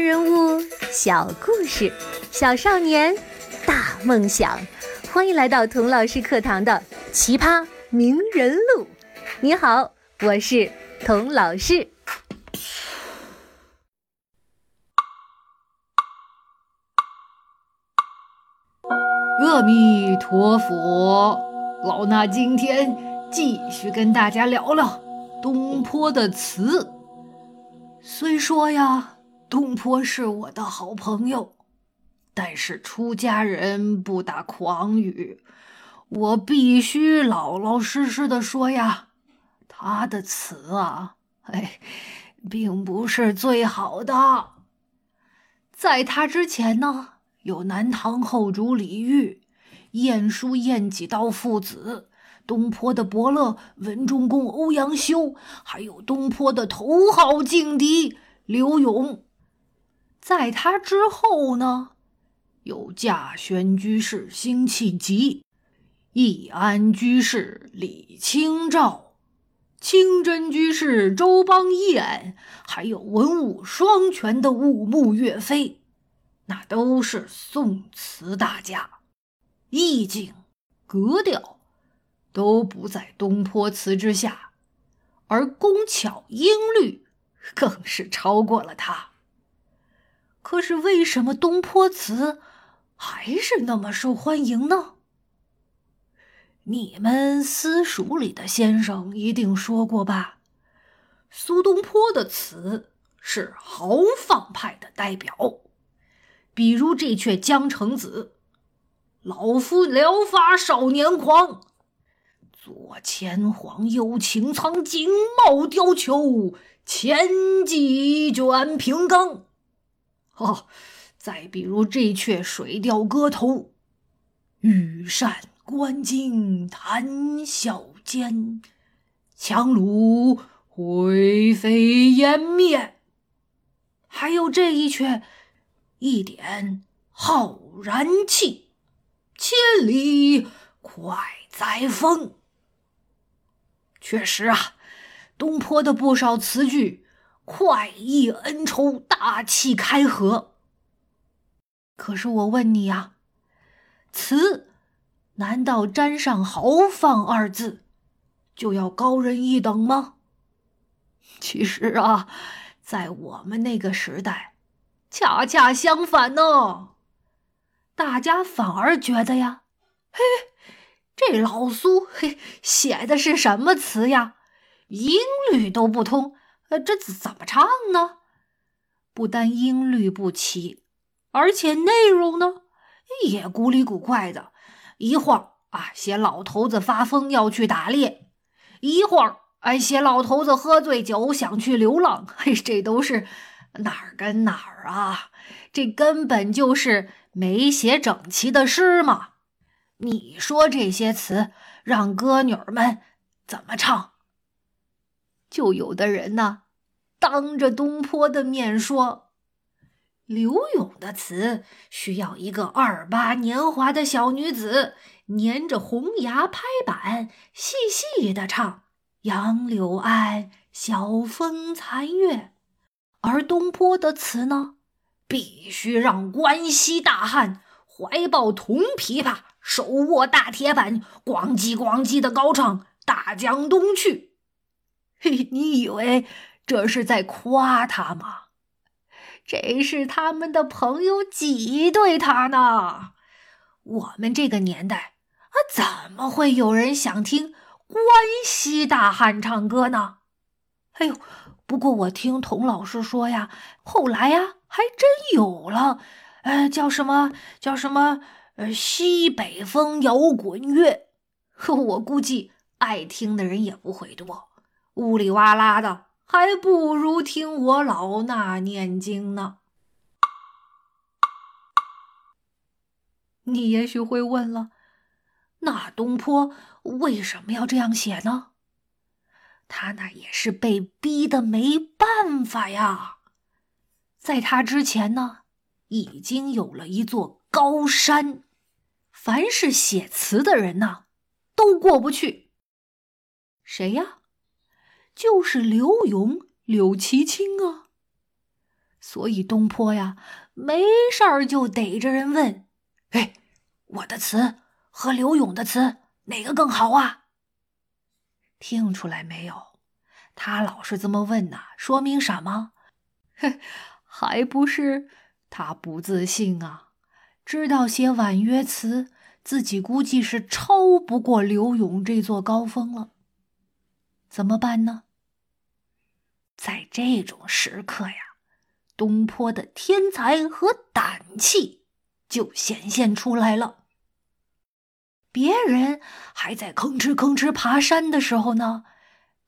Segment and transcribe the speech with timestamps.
[0.00, 0.60] 人物，
[0.90, 1.92] 小故事，
[2.30, 3.14] 小少年，
[3.66, 4.58] 大梦想。
[5.12, 6.72] 欢迎来到童老师课堂的
[7.12, 8.84] 《奇葩名人录》。
[9.40, 9.92] 你好，
[10.22, 10.70] 我是
[11.04, 11.86] 童老师。
[19.42, 21.38] 阿弥陀佛，
[21.84, 22.96] 老衲今天
[23.30, 25.00] 继续跟大家聊聊
[25.42, 26.90] 东坡的词。
[28.02, 29.16] 虽说呀，
[29.50, 31.56] 东坡是我的好朋友，
[32.32, 35.42] 但是出家人不打诳语，
[36.08, 39.08] 我必须老老实实的说呀，
[39.66, 41.80] 他的词啊，哎，
[42.48, 44.50] 并不是最好的。
[45.72, 49.40] 在他之前呢，有南唐后主李煜、
[49.90, 52.06] 晏殊、晏几道父子。
[52.46, 59.24] 东坡的伯乐文忠公欧阳修，还有东坡的头号劲敌刘永。
[60.20, 61.90] 在他之后呢，
[62.62, 65.44] 有稼轩居士辛弃疾、
[66.12, 69.14] 易安居士李清照、
[69.80, 72.34] 清真居士周邦彦，
[72.66, 75.80] 还有文武双全的武穆岳飞，
[76.46, 78.98] 那都是宋词大家，
[79.70, 80.34] 意境、
[80.86, 81.56] 格调。
[82.32, 84.52] 都不在东坡词之下，
[85.26, 87.04] 而工巧音律
[87.56, 89.09] 更是超过了他。
[90.50, 92.40] 可是为什么东坡词
[92.96, 94.94] 还是那么受欢迎呢？
[96.64, 100.38] 你们私塾里的先生一定说过吧？
[101.30, 102.90] 苏东坡的词
[103.20, 105.60] 是豪放派的代表，
[106.52, 108.32] 比如这阙《江城子》
[109.22, 111.60] ：“老夫聊发少年狂。”
[112.52, 115.08] 左牵黄，右擎苍，锦
[115.46, 119.44] 帽貂裘，千骑卷平冈。
[120.40, 120.66] 哦，
[121.18, 123.48] 再比如这阙《水调歌头》：
[124.60, 128.62] 羽扇纶巾谈笑间，
[129.38, 132.96] 樯橹灰飞烟灭。
[134.06, 135.20] 还有这一阙：
[135.98, 138.70] 一点浩然气，
[139.36, 140.48] 千里
[140.80, 141.18] 快
[141.50, 142.32] 哉风。
[144.00, 144.76] 确实啊，
[145.36, 147.04] 东坡的不少词句
[147.44, 150.52] 快意恩仇，大气开合。
[151.96, 153.12] 可是我问你呀，
[154.12, 154.68] 词
[155.34, 157.84] 难道沾上豪放二字
[158.54, 160.14] 就要高人一等吗？
[161.40, 162.28] 其实啊，
[162.82, 164.54] 在我们那个时代，
[165.10, 166.90] 恰恰相反呢，
[167.94, 169.62] 大家反而觉得呀，
[170.10, 170.20] 嘿。
[171.16, 174.36] 这老苏嘿写的是什么词呀？
[174.88, 175.18] 音
[175.52, 176.34] 律都不通，
[176.70, 178.16] 呃，这怎怎么唱呢？
[179.12, 180.84] 不但音律不齐，
[181.32, 182.62] 而且内容呢
[183.28, 184.52] 也古里古怪的。
[184.98, 188.28] 一会儿啊，写老头子发疯要去打猎；
[188.80, 192.26] 一会儿哎，写老头子喝醉酒想去流浪。
[192.36, 193.26] 嘿，这都是
[193.74, 195.30] 哪儿跟哪儿啊？
[195.72, 199.30] 这根本就是没写整齐的诗嘛！
[199.98, 201.50] 你说这些词
[201.82, 202.98] 让歌女儿们
[203.46, 204.09] 怎么唱？
[205.50, 206.62] 就有的人呢，
[207.18, 209.32] 当着东坡的面说，
[210.24, 214.94] 刘永的词需要一个二八年华的小女子
[215.26, 218.84] 粘着红牙拍板，细细的唱
[219.22, 222.52] “杨柳岸，晓风残月”，
[223.20, 224.76] 而东坡的词呢，
[225.26, 229.38] 必须让关西大汉怀抱铜琵琶。
[229.60, 234.14] 手握大铁板，咣叽咣叽的高唱《大江东去》。
[235.22, 236.24] 嘿，你以为
[236.66, 238.44] 这是在夸他吗？
[239.44, 243.10] 这是他们的朋友挤兑他呢。
[243.82, 245.14] 我们这个年代
[245.50, 247.52] 啊，怎么会有人想听
[247.86, 247.98] 关
[248.44, 250.18] 西大汉唱歌呢？
[250.92, 251.16] 哎呦，
[251.66, 253.50] 不过我听童老师说呀，
[253.82, 255.98] 后来呀，还真有了。
[256.42, 257.32] 呃，叫什么？
[257.58, 258.20] 叫什么？
[258.56, 261.08] 呃，西北风摇滚乐，
[261.52, 264.49] 呵 我估计爱听的人也不会多。
[265.00, 269.56] 呜里哇啦的，还不如听我老衲念经呢。
[273.44, 274.72] 你也许会问了，
[275.60, 278.48] 那东坡为什么要这样写呢？
[279.68, 283.16] 他那也是被逼的没办法呀。
[284.18, 285.38] 在他之前呢，
[285.88, 288.42] 已经有了一座高山。
[289.10, 291.04] 凡是写词的人呐，
[291.54, 292.50] 都过不去。
[293.64, 294.18] 谁呀？
[295.20, 297.90] 就是刘永、柳其清啊。
[299.02, 300.16] 所以东坡呀，
[300.54, 300.82] 没
[301.12, 302.66] 事儿就逮着人问
[303.12, 303.34] ：“哎，
[303.84, 304.54] 我的词
[304.90, 307.24] 和刘永的词哪个更好啊？”
[308.58, 309.78] 听出来没有？
[310.34, 312.72] 他老是这么问呐，说明什么？
[313.36, 313.60] 哼，
[314.04, 315.10] 还不是
[315.50, 316.92] 他不自信啊！
[317.44, 319.10] 知道写婉约词，
[319.44, 323.10] 自己估计是超不过刘永这座高峰了。
[324.30, 325.02] 怎么办呢？
[326.60, 328.36] 在这种时刻呀，
[328.94, 331.86] 东坡的天才和胆气
[332.28, 333.84] 就显现出来了。
[335.32, 336.02] 别人
[336.34, 338.84] 还在吭哧吭哧爬山的时候呢，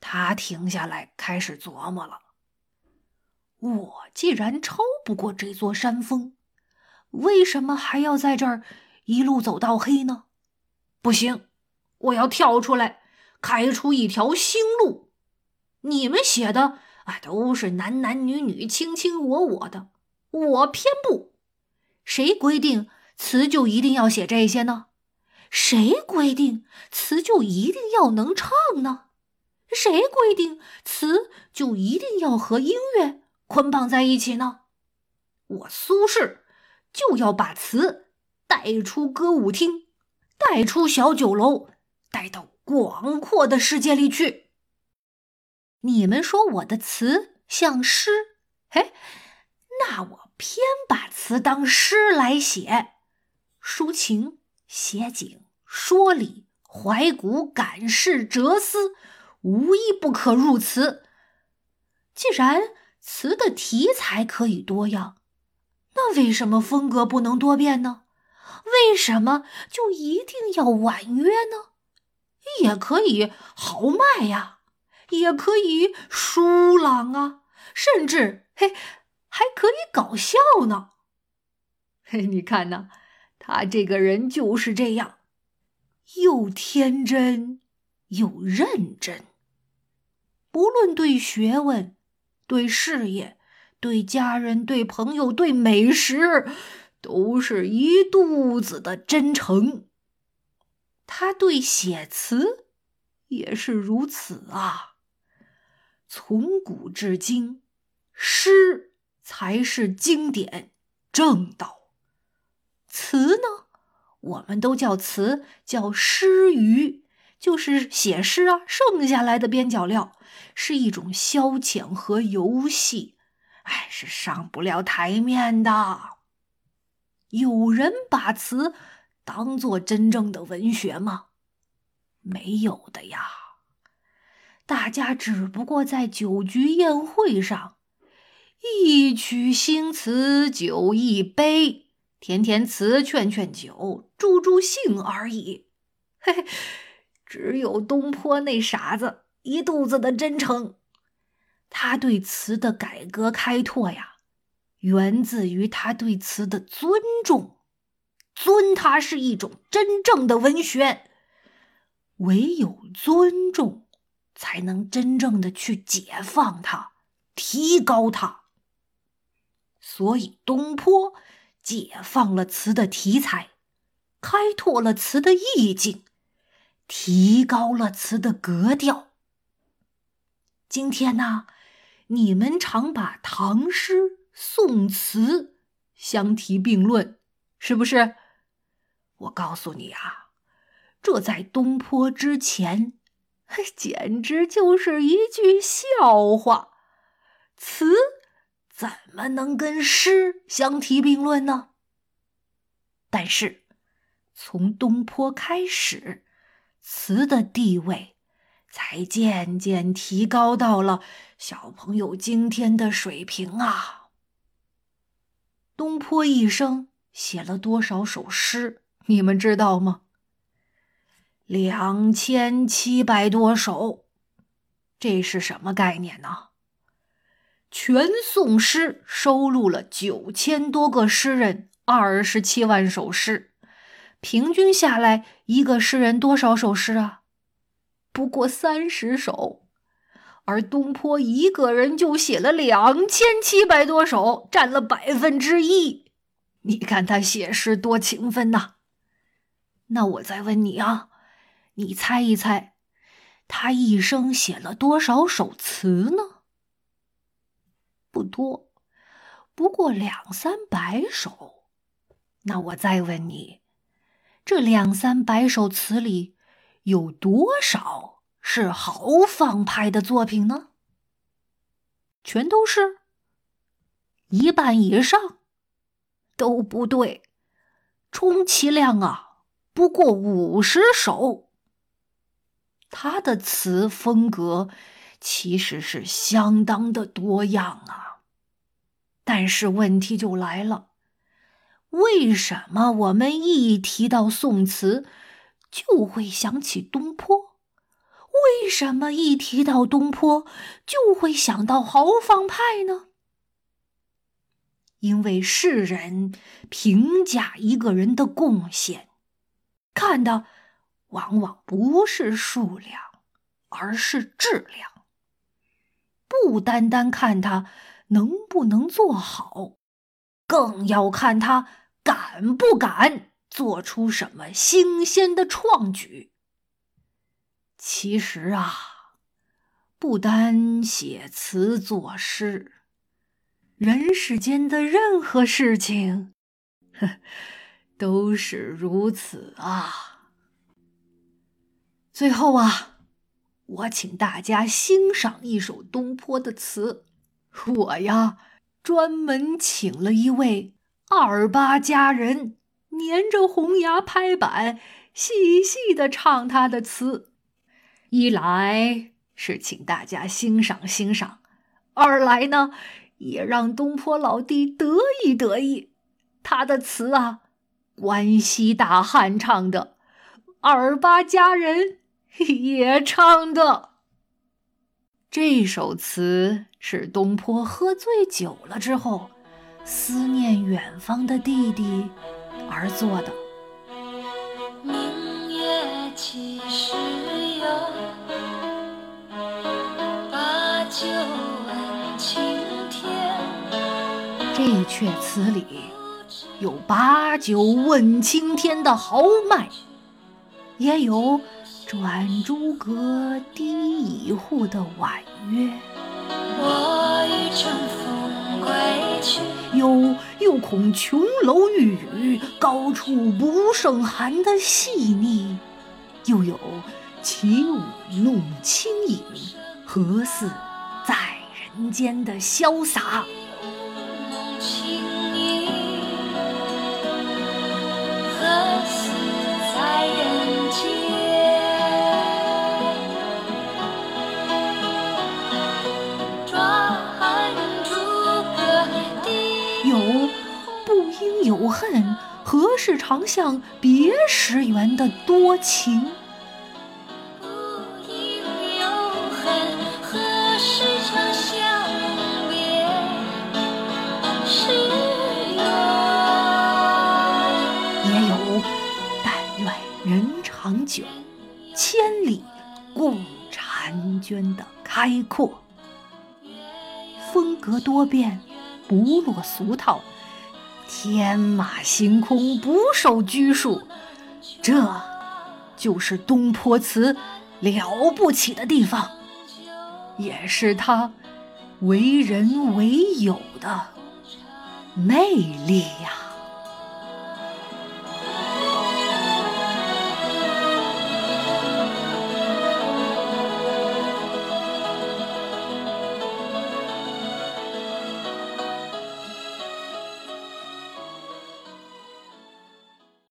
[0.00, 2.20] 他停下来开始琢磨了：
[3.58, 6.34] 我既然超不过这座山峰，
[7.10, 8.62] 为什么还要在这儿
[9.04, 10.24] 一路走到黑呢？
[11.02, 11.46] 不行，
[11.98, 13.02] 我要跳出来，
[13.42, 15.12] 开出一条新路。
[15.82, 19.88] 你们写的啊，都是男男女女、卿卿我我的，
[20.30, 21.32] 我偏不。
[22.04, 24.86] 谁规定词就一定要写这些呢？
[25.50, 28.50] 谁规定词就一定要能唱
[28.82, 29.04] 呢？
[29.68, 34.60] 谁规定词就一定要和音乐捆绑在一起呢？
[35.46, 36.38] 我苏轼
[36.92, 38.06] 就要把词
[38.46, 39.86] 带出歌舞厅，
[40.38, 41.68] 带出小酒楼，
[42.10, 44.50] 带到广阔的世界里去。
[45.82, 48.10] 你们说我的词像诗，
[48.70, 48.92] 哎，
[49.80, 50.58] 那我偏
[50.88, 52.94] 把词当诗来写，
[53.62, 54.38] 抒情。
[54.66, 58.94] 写景、说理、怀古、感事、哲思，
[59.42, 61.04] 无一不可入词。
[62.14, 62.62] 既然
[62.98, 65.18] 词的题材可以多样，
[65.94, 68.04] 那为什么风格不能多变呢？
[68.64, 71.72] 为什么就一定要婉约呢？
[72.62, 74.60] 也可以豪迈呀，
[75.20, 77.42] 也可以疏朗啊，
[77.74, 78.74] 甚至嘿，
[79.28, 80.90] 还可以搞笑呢。
[82.04, 82.88] 嘿，你看呐。
[83.44, 85.18] 他这个人就是这样，
[86.22, 87.60] 又天真
[88.08, 89.24] 又认真。
[90.52, 91.96] 不论对学问、
[92.46, 93.36] 对事业、
[93.80, 96.46] 对家人、对朋友、对美食，
[97.00, 99.88] 都是一肚子的真诚。
[101.04, 102.66] 他对写词
[103.26, 104.91] 也是如此啊。
[106.14, 107.62] 从古至今，
[108.12, 108.92] 诗
[109.22, 110.70] 才是经典
[111.10, 111.84] 正道。
[112.86, 113.64] 词呢，
[114.20, 117.02] 我们都叫词，叫诗余，
[117.38, 120.14] 就是写诗啊，剩下来的边角料，
[120.54, 123.16] 是一种消遣和游戏，
[123.62, 126.18] 哎，是上不了台面的。
[127.30, 128.74] 有人把词
[129.24, 131.28] 当做真正的文学吗？
[132.20, 133.30] 没有的呀，
[134.66, 137.76] 大家只不过在酒局宴会上，
[138.82, 141.88] 一曲新词酒一杯。
[142.20, 145.66] 填填词，劝劝酒，助助兴而已。
[146.20, 146.46] 嘿嘿，
[147.26, 150.76] 只有东坡那傻子一肚子的真诚。
[151.68, 154.18] 他对词的改革开拓呀，
[154.78, 157.56] 源自于他对词的尊重，
[158.36, 161.10] 尊它是一种真正的文学。
[162.18, 163.81] 唯有尊重，
[164.34, 166.92] 才能真正的去解放它，
[167.34, 168.42] 提高它。
[169.80, 171.14] 所以东坡。
[171.62, 173.50] 解放了词的题材，
[174.20, 176.04] 开拓了词的意境，
[176.88, 179.12] 提高了词的格调。
[180.68, 181.46] 今天呢，
[182.08, 185.54] 你们常把唐诗、宋词
[185.94, 187.16] 相提并论，
[187.60, 188.16] 是不是？
[189.18, 190.30] 我告诉你啊，
[191.00, 192.94] 这在东坡之前，
[193.74, 196.70] 简直就是一句笑话。
[197.56, 197.94] 词。
[198.74, 201.68] 怎么能跟诗相提并论呢？
[203.10, 203.62] 但是，
[204.34, 206.24] 从东坡开始，
[206.80, 208.16] 词的地位
[208.68, 211.00] 才渐渐提高到了
[211.38, 214.08] 小朋友今天的水平啊。
[215.76, 218.82] 东坡一生写了多少首诗？
[219.06, 220.00] 你们知道吗？
[221.52, 224.06] 两千七百多首，
[224.98, 226.48] 这是什么概念呢？
[227.70, 233.52] 全宋诗收录了九千多个诗人，二十七万首诗，
[234.22, 237.20] 平均下来，一个诗人多少首诗啊？
[238.12, 239.66] 不过三十首，
[240.46, 246.10] 而东坡一个人就写了两千七百多首，占了百分之一。
[246.62, 248.76] 你看他写诗多勤奋呐！
[249.88, 251.10] 那我再问你啊，
[251.74, 252.74] 你猜一猜，
[253.48, 256.42] 他一生写了多少首词呢？
[258.10, 258.68] 不多，
[259.54, 261.64] 不过两三百首。
[262.42, 263.62] 那我再问你，
[264.44, 266.36] 这两三百首词里，
[266.82, 270.68] 有多少是豪放派的作品呢？
[272.22, 272.98] 全都是？
[274.28, 275.38] 一半以上？
[276.36, 277.22] 都不对，
[278.10, 279.38] 充其量啊，
[279.72, 281.48] 不过五十首。
[282.94, 284.68] 他的词风格
[285.18, 288.20] 其实是相当的多样啊，
[289.24, 290.88] 但是问题就来了：
[291.88, 295.06] 为什么我们一提到宋词
[295.70, 297.56] 就会想起东坡？
[298.62, 300.44] 为什么一提到东坡
[300.86, 303.06] 就会想到豪放派呢？
[304.98, 306.34] 因为世人
[306.68, 309.08] 评价一个人的贡献，
[309.94, 310.44] 看的。
[311.12, 313.00] 往往不是数量，
[313.70, 314.90] 而是质量。
[316.28, 317.70] 不单单看他
[318.08, 319.76] 能不能做好，
[320.46, 321.68] 更要看他
[322.02, 326.32] 敢不敢做出什么新鲜的创举。
[327.76, 329.18] 其实啊，
[329.98, 332.72] 不单写词作诗，
[333.76, 336.32] 人世间的任何事情，
[337.98, 340.11] 都是如此啊。
[342.22, 342.98] 最后啊，
[343.66, 347.04] 我请大家欣赏一首东坡的词。
[347.66, 348.36] 我呀，
[348.80, 350.72] 专门请了一位
[351.10, 352.56] 二八佳人，
[352.90, 354.78] 粘着红牙拍板，
[355.12, 357.32] 细细的唱他的词。
[358.10, 361.40] 一来是请大家欣赏欣赏，
[361.94, 362.70] 二来呢，
[363.18, 365.90] 也让东坡老弟得意得意。
[366.44, 367.40] 他的词啊，
[367.96, 369.96] 关西大汉唱的，
[370.60, 371.98] 二八佳人。
[372.46, 373.90] 也唱的
[375.30, 379.30] 这首词是东坡喝醉酒了之后，
[379.84, 382.08] 思念远方的弟弟
[382.70, 383.32] 而作的。
[384.82, 384.94] 明
[385.56, 386.94] 月几时
[387.60, 387.66] 有？
[390.30, 391.06] 把酒
[391.66, 392.42] 问青
[392.90, 393.36] 天。
[394.54, 395.64] 这阙词里
[396.60, 399.68] 有把酒问青天的豪迈，
[400.78, 401.40] 也有。
[401.92, 403.70] 转朱阁，低
[404.24, 405.12] 绮户的婉
[405.50, 405.70] 约。
[406.58, 409.42] 我欲乘风归去。
[409.76, 415.58] 有又恐琼楼玉宇，高处不胜寒的细腻，
[416.24, 416.58] 又有
[417.20, 417.78] 起舞
[418.24, 419.22] 弄清影，
[419.84, 420.50] 何似
[421.06, 421.14] 在
[421.76, 423.22] 人间的潇洒？
[442.84, 446.04] 是长向别时圆的多情？
[458.04, 458.60] 也有
[459.22, 459.72] 但愿
[460.04, 461.04] 人长久，
[461.76, 462.42] 千里
[462.92, 465.62] 共婵娟的开阔。
[467.32, 468.40] 风格多变，
[468.88, 470.00] 不落俗套。
[470.94, 473.80] 天马行空，不受拘束，
[474.60, 475.00] 这
[475.74, 477.16] 就是东坡词
[477.60, 479.10] 了不起的地方，
[480.18, 481.10] 也是他
[481.80, 483.80] 为人为友的
[484.94, 485.30] 魅
[485.66, 486.12] 力呀。